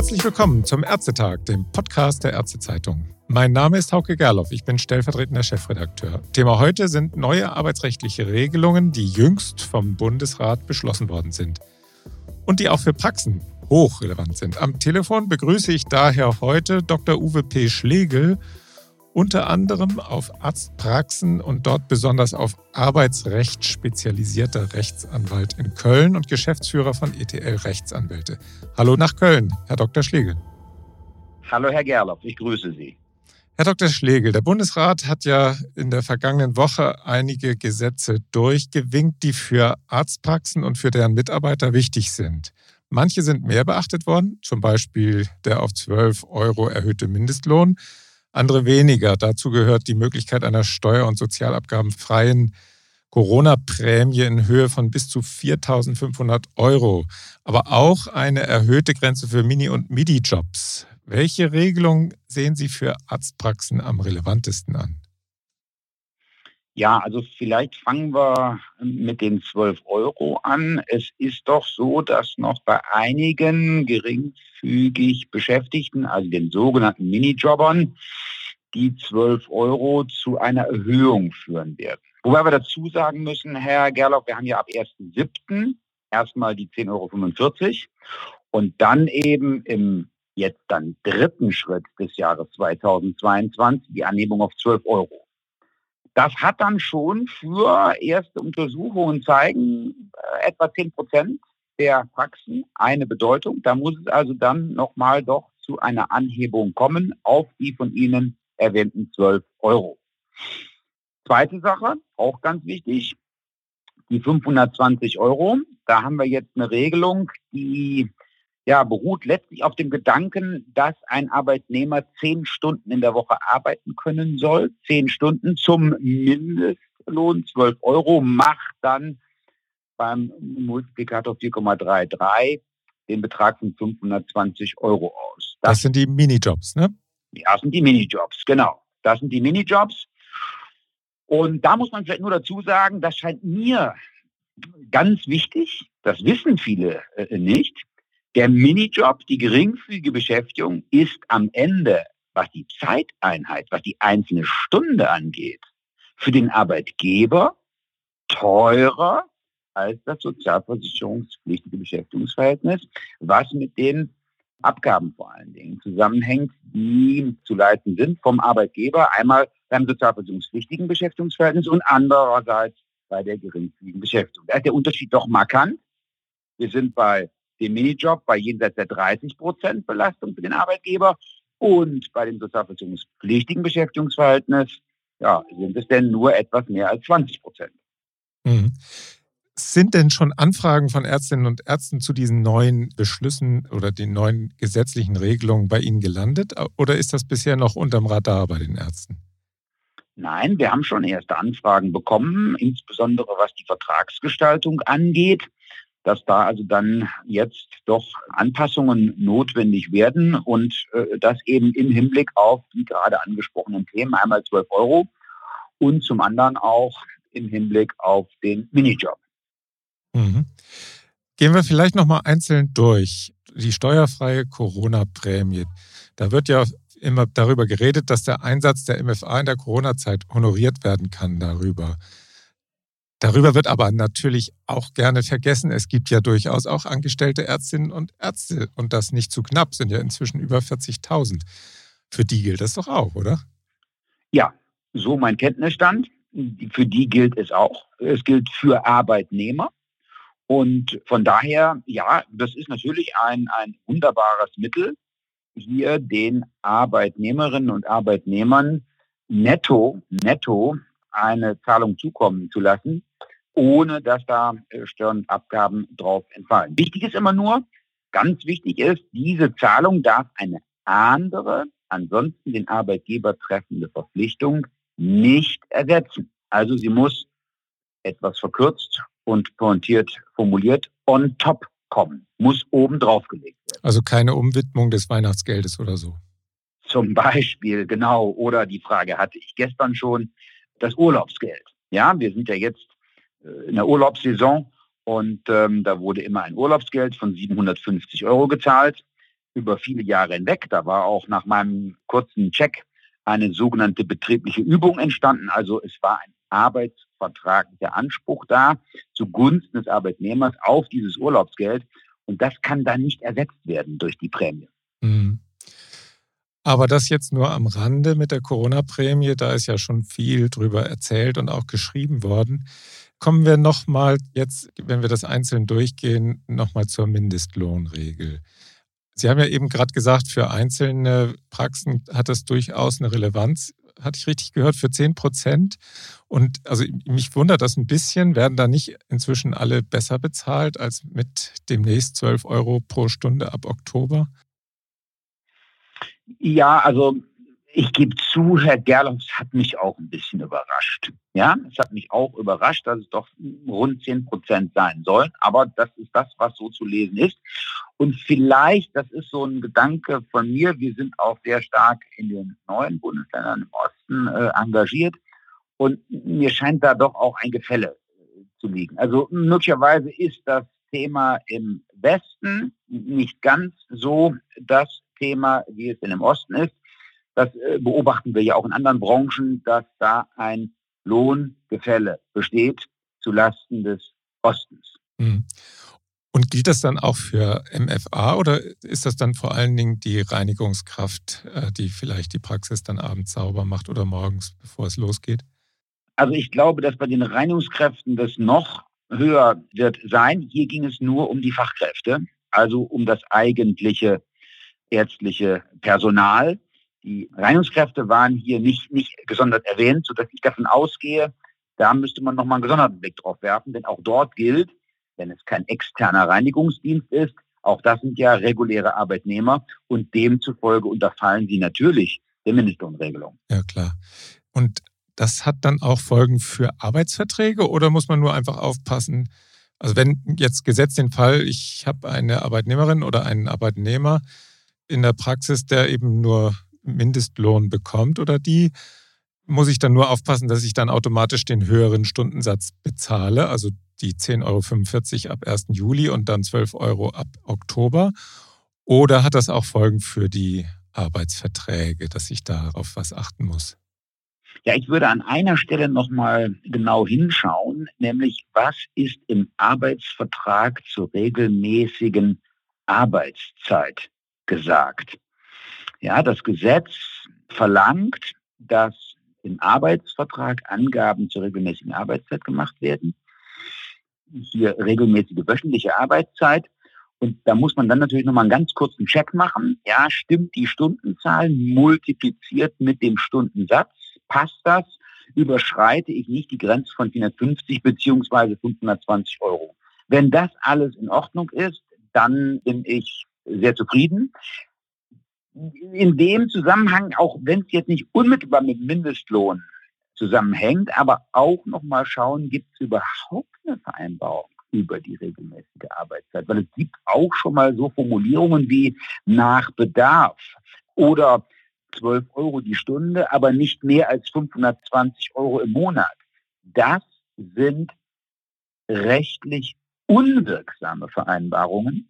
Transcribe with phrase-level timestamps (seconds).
[0.00, 3.10] Herzlich willkommen zum Ärztetag, dem Podcast der Ärztezeitung.
[3.28, 6.22] Mein Name ist Hauke Gerloff, ich bin stellvertretender Chefredakteur.
[6.32, 11.60] Thema heute sind neue arbeitsrechtliche Regelungen, die jüngst vom Bundesrat beschlossen worden sind
[12.46, 14.56] und die auch für Praxen hochrelevant sind.
[14.56, 17.20] Am Telefon begrüße ich daher heute Dr.
[17.20, 17.68] Uwe P.
[17.68, 18.38] Schlegel,
[19.12, 26.94] unter anderem auf Arztpraxen und dort besonders auf Arbeitsrecht spezialisierter Rechtsanwalt in Köln und Geschäftsführer
[26.94, 28.38] von ETL Rechtsanwälte.
[28.76, 30.02] Hallo nach Köln, Herr Dr.
[30.02, 30.36] Schlegel.
[31.50, 32.96] Hallo, Herr Gerloff, ich grüße Sie.
[33.56, 33.88] Herr Dr.
[33.88, 40.64] Schlegel, der Bundesrat hat ja in der vergangenen Woche einige Gesetze durchgewinkt, die für Arztpraxen
[40.64, 42.52] und für deren Mitarbeiter wichtig sind.
[42.88, 47.76] Manche sind mehr beachtet worden, zum Beispiel der auf 12 Euro erhöhte Mindestlohn
[48.32, 49.16] andere weniger.
[49.16, 52.54] Dazu gehört die Möglichkeit einer steuer- und sozialabgabenfreien
[53.10, 57.06] Corona-Prämie in Höhe von bis zu 4.500 Euro,
[57.44, 60.86] aber auch eine erhöhte Grenze für Mini- und Midi-Jobs.
[61.06, 64.99] Welche Regelung sehen Sie für Arztpraxen am relevantesten an?
[66.74, 70.80] Ja, also vielleicht fangen wir mit den 12 Euro an.
[70.86, 77.96] Es ist doch so, dass noch bei einigen geringfügig Beschäftigten, also den sogenannten Minijobbern,
[78.74, 82.00] die 12 Euro zu einer Erhöhung führen werden.
[82.22, 85.74] Wobei wir dazu sagen müssen, Herr Gerloff, wir haben ja ab 1.7.
[86.10, 87.10] erstmal die 10,45 Euro
[88.50, 94.82] und dann eben im jetzt dann dritten Schritt des Jahres 2022 die Anhebung auf 12
[94.86, 95.26] Euro.
[96.14, 100.10] Das hat dann schon für erste Untersuchungen zeigen,
[100.42, 101.40] äh, etwa 10 Prozent
[101.78, 103.62] der Praxen eine Bedeutung.
[103.62, 108.36] Da muss es also dann nochmal doch zu einer Anhebung kommen auf die von Ihnen
[108.56, 109.98] erwähnten 12 Euro.
[111.26, 113.16] Zweite Sache, auch ganz wichtig,
[114.10, 115.58] die 520 Euro.
[115.86, 118.12] Da haben wir jetzt eine Regelung, die
[118.66, 123.96] ja, beruht letztlich auf dem Gedanken, dass ein Arbeitnehmer zehn Stunden in der Woche arbeiten
[123.96, 124.70] können soll.
[124.86, 129.20] Zehn Stunden zum Mindestlohn, 12 Euro, macht dann
[129.96, 132.60] beim Multiplikator 4,33
[133.08, 135.56] den Betrag von 520 Euro aus.
[135.60, 136.88] Das, das sind die Minijobs, ne?
[137.32, 138.82] Ja, das sind die Minijobs, genau.
[139.02, 140.06] Das sind die Minijobs.
[141.26, 143.94] Und da muss man vielleicht nur dazu sagen, das scheint mir
[144.90, 147.74] ganz wichtig, das wissen viele äh, nicht,
[148.34, 155.10] der Minijob, die geringfügige Beschäftigung, ist am Ende, was die Zeiteinheit, was die einzelne Stunde
[155.10, 155.60] angeht,
[156.16, 157.56] für den Arbeitgeber
[158.28, 159.24] teurer
[159.74, 162.86] als das sozialversicherungspflichtige Beschäftigungsverhältnis,
[163.20, 164.14] was mit den
[164.62, 171.66] Abgaben vor allen Dingen zusammenhängt, die zu leiten sind vom Arbeitgeber, einmal beim sozialversicherungspflichtigen Beschäftigungsverhältnis
[171.66, 174.46] und andererseits bei der geringfügigen Beschäftigung.
[174.48, 175.80] Da ist der Unterschied doch markant.
[176.58, 177.30] Wir sind bei
[177.60, 181.16] dem Minijob bei jenseits der 30 Prozent Belastung für den Arbeitgeber
[181.58, 184.78] und bei dem sozialversicherungspflichtigen Beschäftigungsverhältnis
[185.20, 187.72] ja, sind es denn nur etwas mehr als 20 Prozent.
[188.44, 188.72] Mhm.
[189.54, 194.54] Sind denn schon Anfragen von Ärztinnen und Ärzten zu diesen neuen Beschlüssen oder den neuen
[194.56, 196.54] gesetzlichen Regelungen bei Ihnen gelandet?
[196.78, 199.18] Oder ist das bisher noch unterm Radar bei den Ärzten?
[200.16, 205.42] Nein, wir haben schon erste Anfragen bekommen, insbesondere was die Vertragsgestaltung angeht
[206.02, 212.30] dass da also dann jetzt doch Anpassungen notwendig werden und äh, das eben im Hinblick
[212.34, 215.06] auf die gerade angesprochenen Themen, einmal 12 Euro
[215.78, 217.02] und zum anderen auch
[217.32, 219.18] im Hinblick auf den Minijob.
[220.14, 220.46] Mhm.
[221.36, 223.32] Gehen wir vielleicht nochmal einzeln durch.
[223.54, 225.64] Die steuerfreie Corona-Prämie.
[226.16, 226.64] Da wird ja
[227.00, 231.96] immer darüber geredet, dass der Einsatz der MFA in der Corona-Zeit honoriert werden kann darüber.
[233.20, 235.70] Darüber wird aber natürlich auch gerne vergessen.
[235.70, 239.90] Es gibt ja durchaus auch angestellte Ärztinnen und Ärzte und das nicht zu knapp, sind
[239.90, 241.42] ja inzwischen über 40.000.
[242.10, 243.40] Für die gilt das doch auch, oder?
[244.32, 244.54] Ja,
[244.94, 246.08] so mein Kenntnisstand.
[246.72, 247.84] Für die gilt es auch.
[247.98, 249.70] Es gilt für Arbeitnehmer.
[250.46, 254.96] Und von daher, ja, das ist natürlich ein, ein wunderbares Mittel,
[255.54, 258.84] hier den Arbeitnehmerinnen und Arbeitnehmern
[259.28, 260.76] netto, netto
[261.10, 263.04] eine Zahlung zukommen zu lassen,
[263.54, 266.76] ohne dass da äh, Steuern und Abgaben drauf entfallen.
[266.78, 267.64] Wichtig ist immer nur,
[268.12, 274.66] ganz wichtig ist, diese Zahlung darf eine andere, ansonsten den Arbeitgeber treffende Verpflichtung
[274.96, 276.30] nicht ersetzen.
[276.50, 277.26] Also sie muss
[278.02, 283.80] etwas verkürzt und pointiert formuliert on top kommen, muss oben drauf gelegt werden.
[283.82, 286.16] Also keine Umwidmung des Weihnachtsgeldes oder so.
[286.82, 288.30] Zum Beispiel, genau.
[288.30, 290.32] Oder die Frage hatte ich gestern schon,
[290.80, 291.62] das Urlaubsgeld.
[291.90, 292.86] Ja, wir sind ja jetzt
[293.44, 294.66] äh, in der Urlaubssaison
[295.04, 299.04] und ähm, da wurde immer ein Urlaubsgeld von 750 Euro gezahlt.
[299.54, 300.66] über viele Jahre hinweg.
[300.70, 302.84] Da war auch nach meinem kurzen Check
[303.24, 305.48] eine sogenannte betriebliche Übung entstanden.
[305.50, 308.78] Also es war ein arbeitsvertraglicher Anspruch da
[309.12, 311.84] zugunsten des Arbeitnehmers auf dieses Urlaubsgeld.
[312.26, 314.68] Und das kann dann nicht ersetzt werden durch die Prämie.
[315.00, 315.40] Mhm.
[316.62, 320.86] Aber das jetzt nur am Rande mit der Corona-Prämie, da ist ja schon viel drüber
[320.86, 322.66] erzählt und auch geschrieben worden.
[323.18, 328.40] Kommen wir nochmal jetzt, wenn wir das einzeln durchgehen, nochmal zur Mindestlohnregel.
[329.14, 333.72] Sie haben ja eben gerade gesagt, für einzelne Praxen hat das durchaus eine Relevanz.
[334.00, 335.76] Hatte ich richtig gehört, für 10 Prozent.
[336.28, 338.34] Und also mich wundert das ein bisschen.
[338.34, 343.66] Werden da nicht inzwischen alle besser bezahlt als mit demnächst 12 Euro pro Stunde ab
[343.66, 344.28] Oktober?
[346.38, 347.16] Ja, also
[347.72, 351.12] ich gebe zu, Herr Gerloff, es hat mich auch ein bisschen überrascht.
[351.34, 353.28] Ja, es hat mich auch überrascht, dass es doch
[353.68, 355.30] rund 10 Prozent sein sollen.
[355.40, 357.38] Aber das ist das, was so zu lesen ist.
[357.96, 362.28] Und vielleicht, das ist so ein Gedanke von mir, wir sind auch sehr stark in
[362.30, 365.14] den neuen Bundesländern im Osten äh, engagiert.
[365.76, 368.98] Und mir scheint da doch auch ein Gefälle äh, zu liegen.
[368.98, 376.10] Also möglicherweise ist das Thema im Westen nicht ganz so das Thema, wie es in
[376.10, 376.74] dem Osten ist.
[377.34, 380.74] Das äh, beobachten wir ja auch in anderen Branchen, dass da ein
[381.04, 382.86] Lohngefälle besteht
[383.20, 384.02] zulasten des
[384.42, 384.96] Ostens.
[385.18, 385.44] Mhm.
[386.32, 390.20] Und gilt das dann auch für MFA oder ist das dann vor allen Dingen die
[390.20, 395.42] Reinigungskraft, äh, die vielleicht die Praxis dann abends sauber macht oder morgens, bevor es losgeht?
[396.16, 400.42] Also ich glaube, dass bei den Reinigungskräften das noch höher wird sein.
[400.42, 404.22] Hier ging es nur um die Fachkräfte, also um das eigentliche
[404.90, 406.58] ärztliche Personal.
[407.02, 411.32] Die Reinigungskräfte waren hier nicht, nicht gesondert erwähnt, sodass ich davon ausgehe,
[411.76, 414.70] da müsste man nochmal einen gesonderten Blick drauf werfen, denn auch dort gilt,
[415.16, 421.46] wenn es kein externer Reinigungsdienst ist, auch das sind ja reguläre Arbeitnehmer und demzufolge unterfallen
[421.46, 423.38] sie natürlich der Mindestlohnregelung.
[423.50, 423.94] Ja, klar.
[424.52, 424.80] Und
[425.16, 429.28] das hat dann auch Folgen für Arbeitsverträge oder muss man nur einfach aufpassen?
[429.78, 434.20] Also wenn jetzt gesetzt den Fall, ich habe eine Arbeitnehmerin oder einen Arbeitnehmer,
[434.90, 438.72] in der Praxis, der eben nur Mindestlohn bekommt oder die,
[439.46, 443.70] muss ich dann nur aufpassen, dass ich dann automatisch den höheren Stundensatz bezahle, also
[444.00, 445.66] die 10,45 Euro ab 1.
[445.68, 448.12] Juli und dann 12 Euro ab Oktober?
[448.84, 453.76] Oder hat das auch Folgen für die Arbeitsverträge, dass ich darauf was achten muss?
[454.64, 461.12] Ja, ich würde an einer Stelle nochmal genau hinschauen, nämlich was ist im Arbeitsvertrag zur
[461.14, 462.40] regelmäßigen
[462.86, 464.10] Arbeitszeit
[464.50, 465.16] gesagt.
[466.00, 466.90] Ja, das Gesetz
[467.48, 468.94] verlangt, dass
[469.42, 473.14] im Arbeitsvertrag Angaben zur regelmäßigen Arbeitszeit gemacht werden.
[474.32, 476.66] Hier regelmäßige wöchentliche Arbeitszeit.
[477.20, 479.80] Und da muss man dann natürlich nochmal einen ganz kurzen Check machen.
[479.86, 483.92] Ja, stimmt die Stundenzahl multipliziert mit dem Stundensatz?
[484.28, 484.84] Passt das?
[485.36, 489.76] Überschreite ich nicht die Grenze von 450 beziehungsweise 520 Euro?
[490.08, 491.82] Wenn das alles in Ordnung ist,
[492.12, 493.26] dann bin ich
[493.58, 494.32] sehr zufrieden.
[495.92, 499.62] In dem Zusammenhang, auch wenn es jetzt nicht unmittelbar mit Mindestlohn
[500.14, 506.46] zusammenhängt, aber auch nochmal schauen, gibt es überhaupt eine Vereinbarung über die regelmäßige Arbeitszeit?
[506.48, 510.38] Weil es gibt auch schon mal so Formulierungen wie nach Bedarf
[510.94, 511.46] oder
[511.98, 516.16] 12 Euro die Stunde, aber nicht mehr als 520 Euro im Monat.
[516.62, 517.02] Das
[517.36, 517.90] sind
[518.88, 519.76] rechtlich
[520.06, 522.08] unwirksame Vereinbarungen,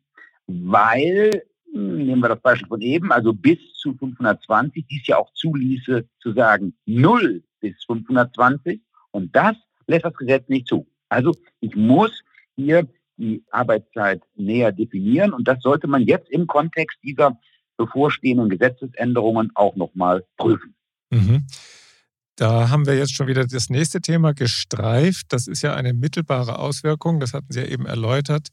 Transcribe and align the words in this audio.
weil, 0.65 1.43
hm, 1.73 2.05
nehmen 2.07 2.23
wir 2.23 2.29
das 2.29 2.41
Beispiel 2.41 2.69
von 2.69 2.81
eben, 2.81 3.13
also 3.13 3.33
bis 3.33 3.59
zu 3.75 3.95
520, 3.95 4.87
dies 4.91 5.07
ja 5.07 5.19
auch 5.19 5.33
zuließe 5.35 6.07
zu 6.21 6.33
sagen 6.33 6.75
0 6.87 7.43
bis 7.61 7.75
520 7.85 8.81
und 9.11 9.35
das 9.35 9.57
lässt 9.87 10.05
das 10.05 10.15
Gesetz 10.15 10.49
nicht 10.49 10.69
zu. 10.69 10.87
Also 11.09 11.35
ich 11.61 11.75
muss 11.75 12.23
hier 12.57 12.87
die 13.17 13.45
Arbeitszeit 13.51 14.23
näher 14.37 14.73
definieren 14.73 15.33
und 15.33 15.47
das 15.47 15.63
sollte 15.63 15.87
man 15.87 16.03
jetzt 16.03 16.31
im 16.31 16.47
Kontext 16.47 16.99
dieser 17.03 17.39
bevorstehenden 17.77 18.49
Gesetzesänderungen 18.49 19.51
auch 19.55 19.77
nochmal 19.77 20.25
prüfen. 20.37 20.75
Mhm. 21.11 21.47
Da 22.37 22.71
haben 22.71 22.87
wir 22.87 22.97
jetzt 22.97 23.15
schon 23.15 23.27
wieder 23.27 23.47
das 23.47 23.69
nächste 23.69 24.01
Thema 24.01 24.33
gestreift. 24.33 25.27
Das 25.29 25.47
ist 25.47 25.61
ja 25.63 25.75
eine 25.75 25.93
mittelbare 25.93 26.59
Auswirkung, 26.59 27.21
das 27.21 27.35
hatten 27.35 27.53
Sie 27.53 27.61
ja 27.61 27.67
eben 27.67 27.85
erläutert, 27.85 28.49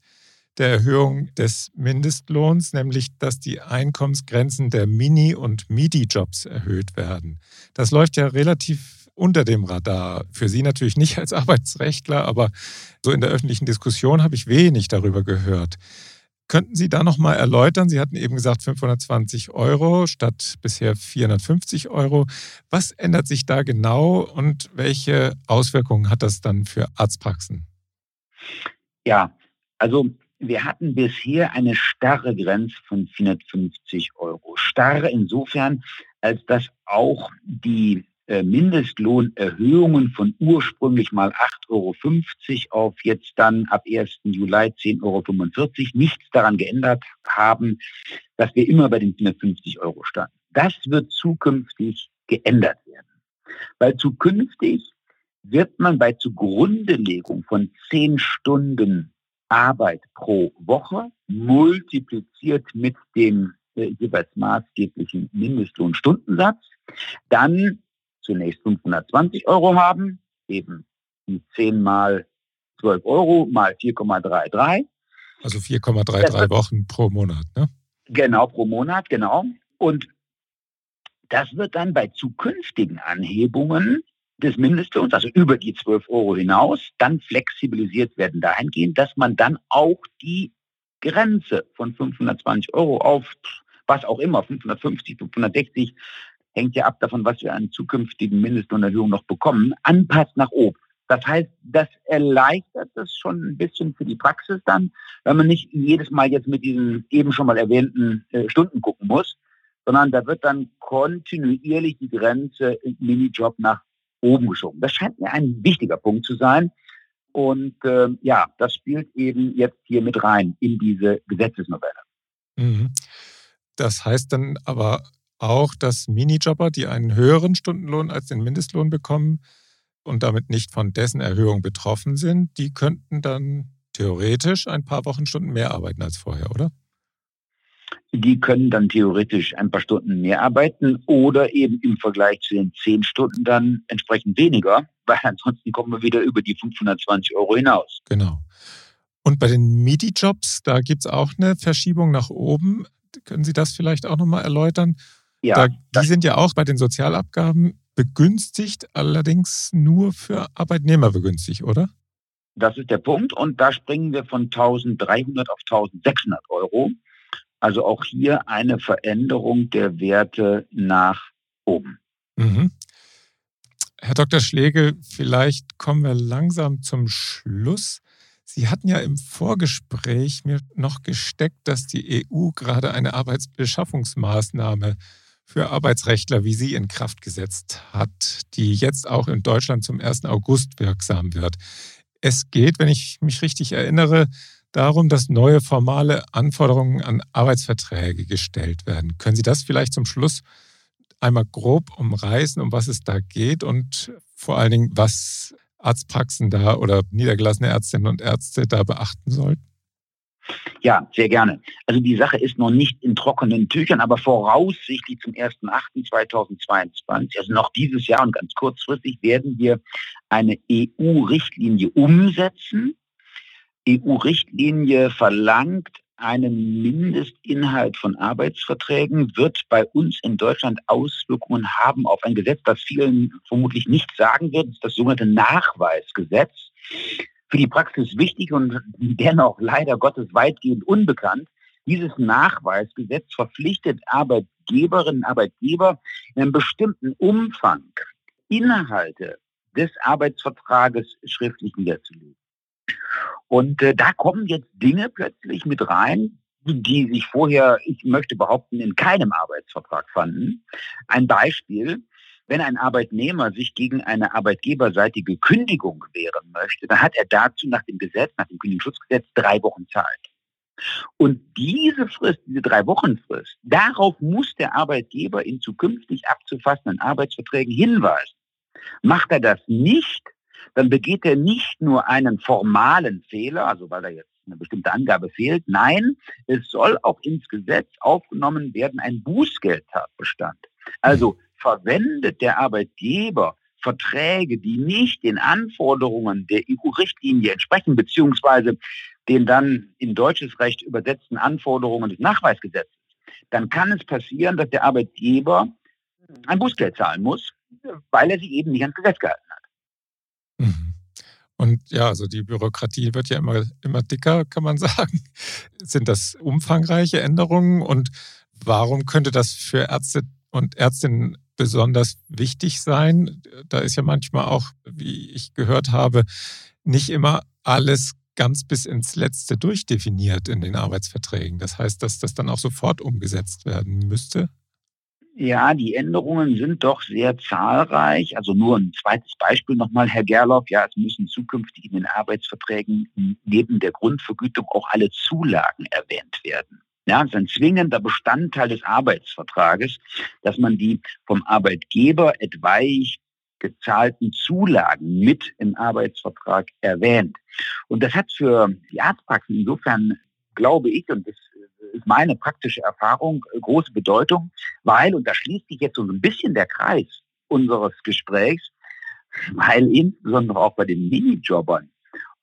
der 0.57 0.69
Erhöhung 0.69 1.33
des 1.35 1.71
Mindestlohns, 1.75 2.73
nämlich 2.73 3.17
dass 3.19 3.39
die 3.39 3.61
Einkommensgrenzen 3.61 4.69
der 4.69 4.87
Mini- 4.87 5.35
und 5.35 5.69
MIDI-Jobs 5.69 6.45
erhöht 6.45 6.97
werden. 6.97 7.39
Das 7.73 7.91
läuft 7.91 8.17
ja 8.17 8.27
relativ 8.27 9.07
unter 9.13 9.43
dem 9.43 9.63
Radar. 9.63 10.25
Für 10.31 10.47
Sie 10.47 10.61
natürlich 10.61 10.95
nicht 10.95 11.17
als 11.17 11.33
Arbeitsrechtler, 11.33 12.25
aber 12.25 12.49
so 13.03 13.11
in 13.11 13.21
der 13.21 13.29
öffentlichen 13.29 13.65
Diskussion 13.65 14.23
habe 14.23 14.35
ich 14.35 14.47
wenig 14.47 14.87
darüber 14.87 15.23
gehört. 15.23 15.75
Könnten 16.47 16.75
Sie 16.75 16.87
da 16.87 17.03
nochmal 17.03 17.35
erläutern? 17.35 17.89
Sie 17.89 17.99
hatten 17.99 18.15
eben 18.15 18.35
gesagt 18.35 18.63
520 18.63 19.49
Euro 19.49 20.07
statt 20.07 20.55
bisher 20.61 20.95
450 20.95 21.89
Euro. 21.89 22.25
Was 22.69 22.91
ändert 22.91 23.27
sich 23.27 23.45
da 23.45 23.63
genau 23.63 24.21
und 24.21 24.69
welche 24.73 25.33
Auswirkungen 25.47 26.09
hat 26.09 26.23
das 26.23 26.39
dann 26.39 26.65
für 26.65 26.87
Arztpraxen? 26.95 27.67
Ja, 29.05 29.35
also 29.77 30.05
wir 30.39 30.63
hatten 30.63 30.95
bisher 30.95 31.53
eine 31.53 31.75
starre 31.75 32.35
Grenze 32.35 32.75
von 32.85 33.07
450 33.07 34.11
Euro. 34.15 34.55
Starre 34.55 35.09
insofern, 35.09 35.83
als 36.21 36.45
dass 36.45 36.67
auch 36.85 37.31
die 37.43 38.05
äh, 38.27 38.43
Mindestlohnerhöhungen 38.43 40.09
von 40.11 40.35
ursprünglich 40.39 41.11
mal 41.11 41.29
8,50 41.69 42.71
Euro 42.71 42.87
auf 42.87 42.95
jetzt 43.03 43.33
dann 43.37 43.65
ab 43.69 43.83
1. 43.87 44.19
Juli 44.23 44.53
10,45 44.53 45.01
Euro 45.03 45.23
nichts 45.93 46.25
daran 46.31 46.57
geändert 46.57 47.03
haben, 47.25 47.79
dass 48.35 48.53
wir 48.53 48.67
immer 48.67 48.89
bei 48.89 48.99
den 48.99 49.15
450 49.15 49.79
Euro 49.79 50.03
standen. 50.03 50.37
Das 50.51 50.73
wird 50.85 51.11
zukünftig 51.11 52.09
geändert 52.27 52.79
werden. 52.85 53.07
Weil 53.79 53.95
zukünftig 53.95 54.91
wird 55.43 55.79
man 55.79 55.97
bei 55.97 56.11
Zugrundelegung 56.13 57.43
von 57.43 57.71
10 57.89 58.19
Stunden 58.19 59.13
Arbeit 59.49 60.01
pro 60.13 60.51
Woche 60.59 61.11
multipliziert 61.27 62.65
mit 62.73 62.95
dem 63.15 63.53
äh, 63.75 63.95
jeweils 63.99 64.29
maßgeblichen 64.35 65.29
Mindestlohnstundensatz 65.33 66.57
dann 67.29 67.79
zunächst 68.21 68.61
520 68.63 69.47
Euro 69.47 69.75
haben, 69.75 70.19
eben 70.47 70.85
die 71.27 71.41
10 71.55 71.81
mal 71.81 72.25
12 72.81 73.05
Euro 73.05 73.47
mal 73.51 73.73
4,33. 73.81 74.85
Also 75.43 75.59
4,33 75.59 76.49
Wochen 76.49 76.87
pro 76.87 77.09
Monat, 77.09 77.45
ne? 77.55 77.69
Genau, 78.05 78.47
pro 78.47 78.65
Monat, 78.65 79.09
genau. 79.09 79.45
Und 79.77 80.07
das 81.29 81.53
wird 81.53 81.75
dann 81.75 81.93
bei 81.93 82.07
zukünftigen 82.07 82.99
Anhebungen 82.99 84.01
des 84.37 84.57
Mindestlohns, 84.57 85.13
also 85.13 85.29
über 85.33 85.57
die 85.57 85.73
12 85.73 86.09
Euro 86.09 86.35
hinaus, 86.35 86.91
dann 86.97 87.19
flexibilisiert 87.19 88.17
werden 88.17 88.41
dahingehend, 88.41 88.97
dass 88.97 89.15
man 89.15 89.35
dann 89.35 89.57
auch 89.69 89.99
die 90.21 90.53
Grenze 91.01 91.65
von 91.75 91.93
520 91.93 92.73
Euro 92.73 92.97
auf 92.97 93.33
was 93.87 94.03
auch 94.03 94.19
immer, 94.19 94.43
550, 94.43 95.17
560, 95.17 95.95
hängt 96.53 96.75
ja 96.75 96.85
ab 96.85 96.99
davon, 96.99 97.23
was 97.23 97.41
wir 97.41 97.53
an 97.53 97.71
zukünftigen 97.71 98.41
Mindestlohnerhöhungen 98.41 99.11
noch 99.11 99.23
bekommen, 99.23 99.73
anpasst 99.83 100.35
nach 100.35 100.51
oben. 100.51 100.77
Das 101.07 101.25
heißt, 101.25 101.49
das 101.63 101.87
erleichtert 102.03 102.89
das 102.95 103.15
schon 103.15 103.41
ein 103.41 103.57
bisschen 103.57 103.93
für 103.95 104.03
die 104.03 104.17
Praxis 104.17 104.59
dann, 104.65 104.91
wenn 105.23 105.37
man 105.37 105.47
nicht 105.47 105.71
jedes 105.71 106.11
Mal 106.11 106.29
jetzt 106.29 106.47
mit 106.47 106.65
diesen 106.65 107.05
eben 107.09 107.31
schon 107.31 107.47
mal 107.47 107.57
erwähnten 107.57 108.25
äh, 108.31 108.49
Stunden 108.49 108.81
gucken 108.81 109.07
muss, 109.07 109.37
sondern 109.85 110.11
da 110.11 110.25
wird 110.25 110.43
dann 110.43 110.69
kontinuierlich 110.79 111.97
die 111.97 112.09
Grenze 112.09 112.77
Minijob 112.99 113.57
nach 113.57 113.83
oben 114.27 114.47
geschoben. 114.47 114.79
Das 114.79 114.91
scheint 114.91 115.19
mir 115.19 115.31
ein 115.31 115.63
wichtiger 115.63 115.97
Punkt 115.97 116.25
zu 116.25 116.35
sein. 116.35 116.71
Und 117.31 117.75
äh, 117.83 118.09
ja, 118.21 118.47
das 118.57 118.73
spielt 118.73 119.15
eben 119.15 119.55
jetzt 119.55 119.77
hier 119.83 120.01
mit 120.01 120.23
rein 120.23 120.55
in 120.59 120.79
diese 120.79 121.21
Gesetzesnovelle. 121.27 122.01
Mhm. 122.57 122.89
Das 123.75 124.05
heißt 124.05 124.33
dann 124.33 124.57
aber 124.65 125.03
auch, 125.37 125.75
dass 125.75 126.07
Minijobber, 126.07 126.71
die 126.71 126.87
einen 126.87 127.13
höheren 127.13 127.53
Stundenlohn 127.53 128.09
als 128.09 128.25
den 128.25 128.41
Mindestlohn 128.41 128.89
bekommen 128.89 129.41
und 130.03 130.23
damit 130.23 130.49
nicht 130.49 130.73
von 130.73 130.93
dessen 130.93 131.21
Erhöhung 131.21 131.61
betroffen 131.61 132.17
sind, 132.17 132.57
die 132.57 132.73
könnten 132.73 133.21
dann 133.21 133.69
theoretisch 133.93 134.67
ein 134.67 134.83
paar 134.83 135.05
Wochenstunden 135.05 135.51
mehr 135.51 135.71
arbeiten 135.71 136.01
als 136.01 136.17
vorher, 136.17 136.49
oder? 136.49 136.71
Die 138.13 138.39
können 138.39 138.69
dann 138.69 138.87
theoretisch 138.87 139.55
ein 139.57 139.69
paar 139.69 139.81
Stunden 139.81 140.21
mehr 140.21 140.41
arbeiten 140.41 141.03
oder 141.07 141.53
eben 141.53 141.79
im 141.81 141.97
Vergleich 141.97 142.39
zu 142.39 142.55
den 142.55 142.71
zehn 142.81 143.03
Stunden 143.03 143.43
dann 143.43 143.83
entsprechend 143.87 144.37
weniger, 144.37 144.87
weil 145.05 145.19
ansonsten 145.23 145.71
kommen 145.71 145.91
wir 145.91 146.01
wieder 146.01 146.21
über 146.21 146.41
die 146.41 146.55
520 146.55 147.35
Euro 147.35 147.55
hinaus. 147.55 147.99
Genau. 148.07 148.39
Und 149.23 149.39
bei 149.39 149.47
den 149.47 149.83
MIDI-Jobs, 149.83 150.63
da 150.63 150.79
gibt 150.79 151.05
es 151.05 151.11
auch 151.11 151.33
eine 151.37 151.57
Verschiebung 151.57 152.11
nach 152.11 152.29
oben. 152.29 152.85
Können 153.25 153.43
Sie 153.43 153.51
das 153.51 153.73
vielleicht 153.73 154.05
auch 154.05 154.17
nochmal 154.17 154.43
erläutern? 154.43 154.95
Ja. 155.41 155.67
Da, 155.67 156.01
die 156.01 156.07
sind 156.07 156.23
ja 156.23 156.37
auch 156.37 156.53
bei 156.53 156.63
den 156.63 156.77
Sozialabgaben 156.77 157.77
begünstigt, 157.95 158.87
allerdings 158.93 159.71
nur 159.73 160.13
für 160.13 160.47
Arbeitnehmer 160.55 161.11
begünstigt, 161.11 161.63
oder? 161.63 161.89
Das 162.55 162.77
ist 162.77 162.89
der 162.89 162.99
Punkt. 162.99 163.33
Und 163.33 163.59
da 163.59 163.71
springen 163.71 164.13
wir 164.13 164.23
von 164.23 164.43
1300 164.43 165.49
auf 165.49 165.59
1600 165.69 166.39
Euro. 166.49 166.91
Also 167.59 167.85
auch 167.85 168.03
hier 168.05 168.47
eine 168.47 168.79
Veränderung 168.79 169.69
der 169.69 169.99
Werte 169.99 170.67
nach 170.71 171.31
oben. 171.65 171.99
Mhm. 172.35 172.71
Herr 173.99 174.13
Dr. 174.13 174.39
Schlegel, 174.39 174.93
vielleicht 175.01 175.77
kommen 175.77 176.03
wir 176.03 176.13
langsam 176.13 176.83
zum 176.83 177.07
Schluss. 177.07 177.99
Sie 178.45 178.67
hatten 178.69 178.87
ja 178.87 178.99
im 178.99 179.17
Vorgespräch 179.17 180.45
mir 180.45 180.59
noch 180.75 181.01
gesteckt, 181.01 181.57
dass 181.63 181.87
die 181.87 182.25
EU 182.31 182.49
gerade 182.51 182.93
eine 182.93 183.13
Arbeitsbeschaffungsmaßnahme 183.13 184.95
für 185.43 185.69
Arbeitsrechtler 185.69 186.43
wie 186.43 186.53
Sie 186.53 186.75
in 186.75 186.87
Kraft 186.87 187.21
gesetzt 187.21 187.81
hat, 187.91 188.41
die 188.53 188.73
jetzt 188.75 189.07
auch 189.07 189.27
in 189.27 189.43
Deutschland 189.43 189.83
zum 189.83 189.99
1. 189.99 190.25
August 190.25 190.79
wirksam 190.79 191.33
wird. 191.33 191.55
Es 192.21 192.51
geht, 192.51 192.79
wenn 192.79 192.89
ich 192.89 193.17
mich 193.21 193.41
richtig 193.41 193.71
erinnere, 193.71 194.27
darum, 194.71 195.09
dass 195.09 195.29
neue 195.29 195.61
formale 195.61 196.23
Anforderungen 196.31 197.01
an 197.01 197.21
Arbeitsverträge 197.33 198.25
gestellt 198.25 198.85
werden. 198.85 199.17
Können 199.17 199.35
Sie 199.35 199.41
das 199.41 199.63
vielleicht 199.63 199.93
zum 199.93 200.05
Schluss 200.05 200.41
einmal 201.19 201.45
grob 201.45 201.97
umreißen, 201.97 202.61
um 202.61 202.71
was 202.71 202.87
es 202.87 203.01
da 203.01 203.19
geht 203.19 203.63
und 203.63 204.11
vor 204.35 204.57
allen 204.57 204.71
Dingen, 204.71 204.89
was 204.93 205.55
Arztpraxen 205.79 206.49
da 206.49 206.75
oder 206.75 207.01
niedergelassene 207.11 207.69
Ärztinnen 207.69 208.07
und 208.07 208.21
Ärzte 208.21 208.67
da 208.67 208.83
beachten 208.83 209.31
sollten? 209.31 209.63
Ja, 210.81 211.07
sehr 211.13 211.29
gerne. 211.29 211.61
Also 211.85 211.99
die 211.99 212.15
Sache 212.15 212.37
ist 212.37 212.57
noch 212.57 212.69
nicht 212.69 213.03
in 213.03 213.15
trockenen 213.15 213.67
Tüchern, 213.67 213.99
aber 213.99 214.17
voraussichtlich 214.17 215.19
zum 215.19 215.33
1.8.2022, 215.33 217.37
also 217.37 217.53
noch 217.53 217.71
dieses 217.73 218.07
Jahr 218.07 218.23
und 218.23 218.33
ganz 218.33 218.53
kurzfristig, 218.53 219.19
werden 219.21 219.57
wir 219.57 219.81
eine 220.29 220.57
EU-Richtlinie 220.71 221.89
umsetzen. 221.89 222.96
EU-Richtlinie 223.87 225.09
verlangt 225.09 225.89
einen 226.17 226.81
Mindestinhalt 226.81 227.95
von 227.95 228.15
Arbeitsverträgen, 228.15 229.31
wird 229.37 229.61
bei 229.69 229.85
uns 229.85 230.19
in 230.23 230.35
Deutschland 230.35 230.79
Auswirkungen 230.87 231.67
haben 231.67 232.05
auf 232.05 232.21
ein 232.23 232.35
Gesetz, 232.35 232.59
das 232.65 232.81
vielen 232.81 233.31
vermutlich 233.47 233.87
nicht 233.87 234.09
sagen 234.17 234.51
wird, 234.51 234.75
das, 234.81 234.95
sogenannte 234.95 235.27
Nachweisgesetz. 235.27 236.71
Für 237.49 237.57
die 237.57 237.67
Praxis 237.67 238.17
wichtig 238.17 238.51
und 238.51 238.81
dennoch 238.97 239.57
leider 239.61 239.97
Gottes 239.97 240.27
weitgehend 240.33 240.85
unbekannt. 240.85 241.47
Dieses 241.85 242.11
Nachweisgesetz 242.17 243.33
verpflichtet 243.33 244.01
Arbeitgeberinnen 244.07 245.21
und 245.21 245.29
Arbeitgeber 245.29 246.01
in 246.35 246.41
einem 246.41 246.51
bestimmten 246.51 247.13
Umfang 247.19 247.83
Inhalte 248.49 249.37
des 249.77 249.91
Arbeitsvertrages 250.01 251.15
schriftlich 251.23 251.73
niederzulegen. 251.77 252.35
Und 253.47 253.81
äh, 253.81 253.95
da 253.95 254.13
kommen 254.13 254.47
jetzt 254.47 254.69
Dinge 254.73 255.09
plötzlich 255.09 255.65
mit 255.65 255.87
rein, 255.87 256.39
die 256.65 257.07
sich 257.11 257.25
vorher, 257.25 257.77
ich 257.85 258.03
möchte 258.03 258.35
behaupten, 258.35 258.79
in 258.79 258.95
keinem 258.95 259.31
Arbeitsvertrag 259.31 260.09
fanden. 260.11 260.65
Ein 261.07 261.27
Beispiel, 261.27 262.03
wenn 262.47 262.61
ein 262.61 262.77
Arbeitnehmer 262.77 263.51
sich 263.51 263.73
gegen 263.73 264.01
eine 264.01 264.33
arbeitgeberseitige 264.33 265.37
Kündigung 265.37 266.03
wehren 266.13 266.51
möchte, 266.51 266.87
dann 266.87 267.01
hat 267.01 267.15
er 267.15 267.25
dazu 267.25 267.67
nach 267.67 267.83
dem 267.83 267.97
Gesetz, 267.97 268.33
nach 268.37 268.47
dem 268.47 268.57
Kündigungsschutzgesetz, 268.59 269.25
drei 269.33 269.61
Wochen 269.63 269.87
Zeit. 269.87 270.05
Und 271.17 271.41
diese 271.57 272.07
Frist, 272.07 272.39
diese 272.45 272.61
drei 272.61 272.85
Wochen 272.85 273.17
Frist, 273.17 273.57
darauf 273.63 274.19
muss 274.19 274.53
der 274.55 274.75
Arbeitgeber 274.75 275.45
in 275.45 275.59
zukünftig 275.59 276.27
abzufassenden 276.27 276.99
Arbeitsverträgen 276.99 277.73
hinweisen. 277.73 278.35
Macht 279.01 279.31
er 279.31 279.39
das 279.39 279.59
nicht, 279.67 280.23
dann 280.73 280.89
begeht 280.89 281.25
er 281.25 281.35
nicht 281.35 281.81
nur 281.81 282.07
einen 282.07 282.39
formalen 282.39 283.23
Fehler, 283.29 283.67
also 283.67 283.89
weil 283.89 284.01
da 284.01 284.09
jetzt 284.09 284.29
eine 284.45 284.57
bestimmte 284.57 284.91
Angabe 284.93 285.29
fehlt. 285.29 285.63
Nein, 285.67 286.17
es 286.47 286.69
soll 286.69 286.97
auch 287.03 287.19
ins 287.21 287.47
Gesetz 287.47 287.89
aufgenommen 287.99 288.73
werden 288.73 288.99
ein 288.99 289.21
Bußgeldtatbestand. 289.23 290.57
Also 291.01 291.37
verwendet 291.57 292.41
der 292.41 292.59
Arbeitgeber 292.59 293.55
Verträge, 293.81 294.57
die 294.57 294.77
nicht 294.77 295.23
den 295.23 295.37
Anforderungen 295.37 296.47
der 296.47 296.61
EU-Richtlinie 296.69 297.51
entsprechen, 297.51 297.95
beziehungsweise 297.95 298.77
den 299.29 299.45
dann 299.45 299.93
in 299.97 300.15
deutsches 300.15 300.59
Recht 300.59 300.81
übersetzten 300.81 301.37
Anforderungen 301.37 302.09
des 302.09 302.19
Nachweisgesetzes, 302.19 302.97
dann 303.49 303.69
kann 303.69 303.91
es 303.91 304.03
passieren, 304.05 304.57
dass 304.57 304.69
der 304.69 304.83
Arbeitgeber 304.83 305.67
ein 306.47 306.59
Bußgeld 306.59 306.97
zahlen 306.97 307.23
muss, 307.23 307.53
weil 308.11 308.31
er 308.31 308.39
sich 308.39 308.51
eben 308.51 308.71
nicht 308.71 308.81
ans 308.81 308.95
Gesetz 308.95 309.19
gehalten 309.19 309.41
hat. 309.41 309.46
Mhm. 310.57 310.93
Und 311.57 311.89
ja, 311.89 312.07
also 312.07 312.27
die 312.27 312.43
Bürokratie 312.43 313.13
wird 313.13 313.29
ja 313.29 313.37
immer, 313.37 313.65
immer 313.81 314.03
dicker, 314.03 314.45
kann 314.45 314.63
man 314.63 314.77
sagen. 314.77 315.23
Sind 315.81 316.07
das 316.07 316.35
umfangreiche 316.35 317.21
Änderungen 317.21 317.81
und 317.81 318.09
warum 318.63 319.05
könnte 319.05 319.31
das 319.31 319.51
für 319.51 319.89
Ärzte 319.89 320.21
und 320.51 320.75
Ärztinnen 320.77 321.37
besonders 321.55 322.17
wichtig 322.27 322.81
sein? 322.81 323.41
Da 323.67 323.79
ist 323.79 323.95
ja 323.95 324.03
manchmal 324.03 324.45
auch, 324.45 324.71
wie 324.85 325.31
ich 325.31 325.53
gehört 325.53 325.91
habe, 325.91 326.23
nicht 326.83 327.09
immer 327.09 327.41
alles 327.63 328.13
ganz 328.35 328.63
bis 328.63 328.85
ins 328.85 329.15
Letzte 329.15 329.57
durchdefiniert 329.57 330.47
in 330.47 330.61
den 330.61 330.75
Arbeitsverträgen. 330.75 331.57
Das 331.57 331.79
heißt, 331.79 332.03
dass 332.03 332.19
das 332.19 332.35
dann 332.35 332.49
auch 332.49 332.59
sofort 332.59 333.01
umgesetzt 333.01 333.65
werden 333.65 333.97
müsste? 334.07 334.49
Ja, 335.39 335.75
die 335.75 335.93
Änderungen 335.93 336.57
sind 336.57 336.83
doch 336.83 337.03
sehr 337.03 337.37
zahlreich. 337.37 338.35
Also 338.35 338.55
nur 338.55 338.79
ein 338.79 338.91
zweites 338.99 339.33
Beispiel 339.37 339.75
nochmal, 339.75 340.07
Herr 340.09 340.23
Gerloff. 340.23 340.67
Ja, 340.67 340.87
es 340.89 340.97
müssen 340.97 341.27
zukünftig 341.27 341.85
in 341.85 341.91
den 341.91 342.05
Arbeitsverträgen 342.07 343.07
neben 343.45 343.77
der 343.79 343.91
Grundvergütung 343.91 344.65
auch 344.69 344.87
alle 344.89 345.11
Zulagen 345.11 345.85
erwähnt 345.91 346.41
werden. 346.43 346.81
Ja, 347.05 347.21
es 347.21 347.27
ist 347.27 347.35
ein 347.35 347.47
zwingender 347.47 347.99
Bestandteil 347.99 348.69
des 348.69 348.81
Arbeitsvertrages, 348.81 349.99
dass 350.41 350.57
man 350.57 350.75
die 350.75 350.99
vom 351.27 351.43
Arbeitgeber 351.45 352.33
etwaig 352.41 353.19
gezahlten 353.59 354.33
Zulagen 354.33 355.19
mit 355.19 355.53
im 355.59 355.75
Arbeitsvertrag 355.75 356.67
erwähnt. 356.81 357.37
Und 357.87 358.01
das 358.01 358.15
hat 358.15 358.31
für 358.31 358.69
die 358.91 359.01
Arztpraxen 359.01 359.59
insofern, 359.59 360.17
glaube 360.55 360.89
ich, 360.89 361.07
und 361.09 361.27
das 361.27 361.35
ist 361.93 362.07
meine 362.07 362.35
praktische 362.35 362.81
Erfahrung, 362.81 363.41
große 363.61 363.91
Bedeutung, 363.91 364.51
weil, 364.83 365.15
und 365.15 365.27
da 365.27 365.33
schließt 365.33 365.67
sich 365.67 365.79
jetzt 365.79 365.95
so 365.95 366.03
ein 366.03 366.21
bisschen 366.21 366.53
der 366.53 366.65
Kreis 366.65 367.21
unseres 367.47 367.93
Gesprächs, 368.03 368.71
weil 369.53 369.93
insbesondere 369.95 370.59
auch 370.59 370.75
bei 370.75 370.85
den 370.85 371.09
Minijobbern 371.09 371.89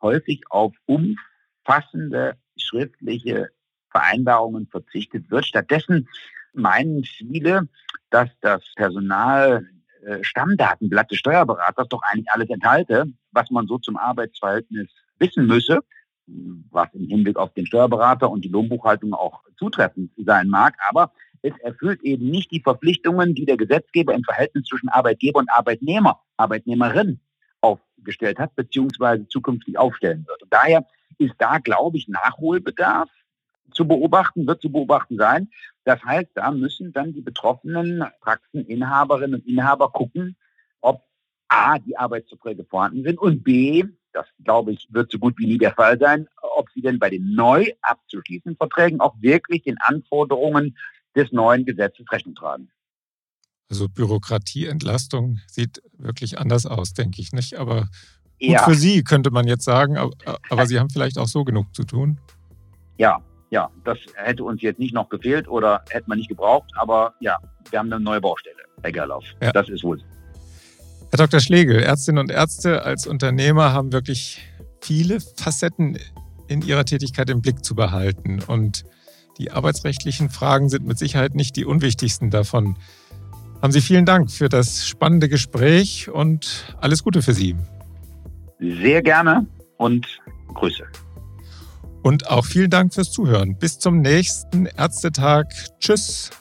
häufig 0.01 0.43
auf 0.51 0.75
umfassende 0.87 2.37
schriftliche 2.57 3.51
Vereinbarungen 3.91 4.67
verzichtet 4.67 5.31
wird. 5.31 5.47
Stattdessen 5.47 6.09
meinen 6.53 7.05
viele, 7.05 7.69
dass 8.11 8.29
das 8.41 8.63
Personal 8.77 9.67
äh, 10.05 10.23
Stammdatenblatt 10.23 11.11
des 11.11 11.19
Steuerberaters 11.19 11.89
doch 11.89 12.03
eigentlich 12.03 12.31
alles 12.31 12.51
enthalte, 12.51 13.07
was 13.33 13.51
man 13.51 13.67
so 13.67 13.79
zum 13.79 13.97
Arbeitsverhältnis 13.97 14.89
wissen 15.19 15.47
müsse, 15.47 15.81
was 16.27 16.89
im 16.95 17.07
Hinblick 17.07 17.37
auf 17.37 17.53
den 17.55 17.67
Steuerberater 17.67 18.31
und 18.31 18.45
die 18.45 18.49
Lohnbuchhaltung 18.49 19.15
auch 19.15 19.43
zutreffend 19.59 20.11
sein 20.17 20.49
mag. 20.49 20.75
Aber 20.89 21.13
es 21.43 21.53
erfüllt 21.61 22.03
eben 22.03 22.31
nicht 22.31 22.51
die 22.51 22.61
Verpflichtungen, 22.61 23.35
die 23.35 23.45
der 23.45 23.57
Gesetzgeber 23.57 24.15
im 24.15 24.25
Verhältnis 24.25 24.65
zwischen 24.65 24.89
Arbeitgeber 24.89 25.41
und 25.41 25.51
Arbeitnehmer, 25.51 26.21
Arbeitnehmerin 26.37 27.21
aufgestellt 27.61 28.39
hat, 28.39 28.55
beziehungsweise 28.57 29.29
zukünftig 29.29 29.79
aufstellen 29.79 30.27
wird. 30.27 30.43
Und 30.43 30.53
daher 30.53 30.87
ist 31.19 31.35
da, 31.39 31.59
glaube 31.59 31.99
ich, 31.99 32.09
Nachholbedarf 32.09 33.11
zu 33.71 33.87
beobachten, 33.87 34.47
wird 34.47 34.63
zu 34.63 34.71
beobachten 34.71 35.17
sein. 35.17 35.51
Das 35.85 36.03
heißt, 36.03 36.31
da 36.35 36.51
müssen 36.51 36.93
dann 36.93 37.13
die 37.13 37.21
betroffenen 37.21 38.05
Praxeninhaberinnen 38.21 39.41
und 39.41 39.47
Inhaber 39.47 39.91
gucken, 39.91 40.37
ob 40.81 41.03
A, 41.49 41.79
die 41.79 41.97
Arbeitsverträge 41.97 42.65
vorhanden 42.65 43.03
sind 43.05 43.19
und 43.19 43.45
B, 43.45 43.85
das 44.15 44.27
glaube 44.45 44.73
ich, 44.73 44.87
wird 44.91 45.11
so 45.11 45.19
gut 45.19 45.35
wie 45.39 45.47
nie 45.47 45.59
der 45.59 45.75
Fall 45.75 45.99
sein, 45.99 46.29
ob 46.57 46.71
sie 46.71 46.81
denn 46.81 46.99
bei 46.99 47.11
den 47.11 47.35
neu 47.35 47.67
abzuschließenden 47.83 48.57
Verträgen 48.57 49.01
auch 49.01 49.15
wirklich 49.21 49.65
den 49.65 49.77
Anforderungen 49.81 50.77
des 51.15 51.33
neuen 51.33 51.65
Gesetzes 51.65 52.07
Rechnung 52.11 52.35
tragen. 52.35 52.71
Also 53.69 53.89
Bürokratieentlastung 53.89 55.41
sieht 55.47 55.83
wirklich 55.99 56.39
anders 56.39 56.67
aus, 56.67 56.93
denke 56.93 57.21
ich 57.21 57.33
nicht. 57.33 57.59
Aber 57.59 57.89
gut 58.39 58.51
ja. 58.53 58.63
für 58.63 58.75
Sie 58.75 59.03
könnte 59.03 59.31
man 59.31 59.47
jetzt 59.47 59.65
sagen, 59.65 59.97
aber, 59.97 60.13
aber 60.51 60.67
Sie 60.67 60.79
haben 60.79 60.91
vielleicht 60.91 61.19
auch 61.19 61.29
so 61.29 61.45
genug 61.45 61.75
zu 61.75 61.85
tun. 61.85 62.21
Ja, 62.99 63.21
ja, 63.51 63.71
das 63.85 63.99
hätte 64.15 64.45
uns 64.45 64.63
jetzt 64.63 64.79
nicht 64.79 64.95
noch 64.95 65.09
gefehlt 65.09 65.49
oder 65.49 65.85
hätte 65.91 66.09
man 66.09 66.19
nicht 66.19 66.29
gebraucht, 66.29 66.71
aber 66.77 67.15
ja, 67.21 67.39
wir 67.71 67.79
haben 67.79 67.93
eine 67.93 68.03
neue 68.03 68.21
Baustelle, 68.21 68.63
Herr 68.83 68.93
Gerlauf. 68.93 69.25
Ja. 69.41 69.53
Das 69.53 69.69
ist 69.69 69.83
wohl. 69.85 70.01
Herr 71.15 71.29
Dr. 71.29 71.39
Schlegel, 71.39 71.81
Ärztinnen 71.81 72.19
und 72.19 72.33
Ärzte 72.33 72.83
als 72.83 73.07
Unternehmer 73.07 73.73
haben 73.73 73.93
wirklich 73.93 74.43
viele 74.81 75.21
Facetten 75.21 75.97
in 76.49 76.61
ihrer 76.61 76.85
Tätigkeit 76.85 77.31
im 77.31 77.41
Blick 77.41 77.65
zu 77.65 77.77
behalten. 77.77 78.43
Und 78.45 78.83
die 79.39 79.53
arbeitsrechtlichen 79.53 80.29
Fragen 80.29 80.69
sind 80.69 80.85
mit 80.85 80.99
Sicherheit 80.99 81.37
nicht 81.37 81.55
die 81.55 81.67
unwichtigsten 81.67 82.31
davon. 82.31 82.77
Haben 83.63 83.71
Sie 83.71 83.81
vielen 83.81 84.07
Dank 84.07 84.29
für 84.29 84.49
das 84.49 84.89
spannende 84.89 85.29
Gespräch 85.29 86.11
und 86.11 86.75
alles 86.81 87.05
Gute 87.05 87.23
für 87.23 87.33
Sie. 87.33 87.55
Sehr 88.59 89.01
gerne 89.01 89.47
und 89.77 90.09
Grüße. 90.53 90.83
Und 92.03 92.29
auch 92.29 92.45
vielen 92.45 92.71
Dank 92.71 92.93
fürs 92.93 93.13
Zuhören. 93.13 93.57
Bis 93.57 93.79
zum 93.79 94.01
nächsten 94.01 94.67
Ärztetag. 94.67 95.47
Tschüss. 95.79 96.33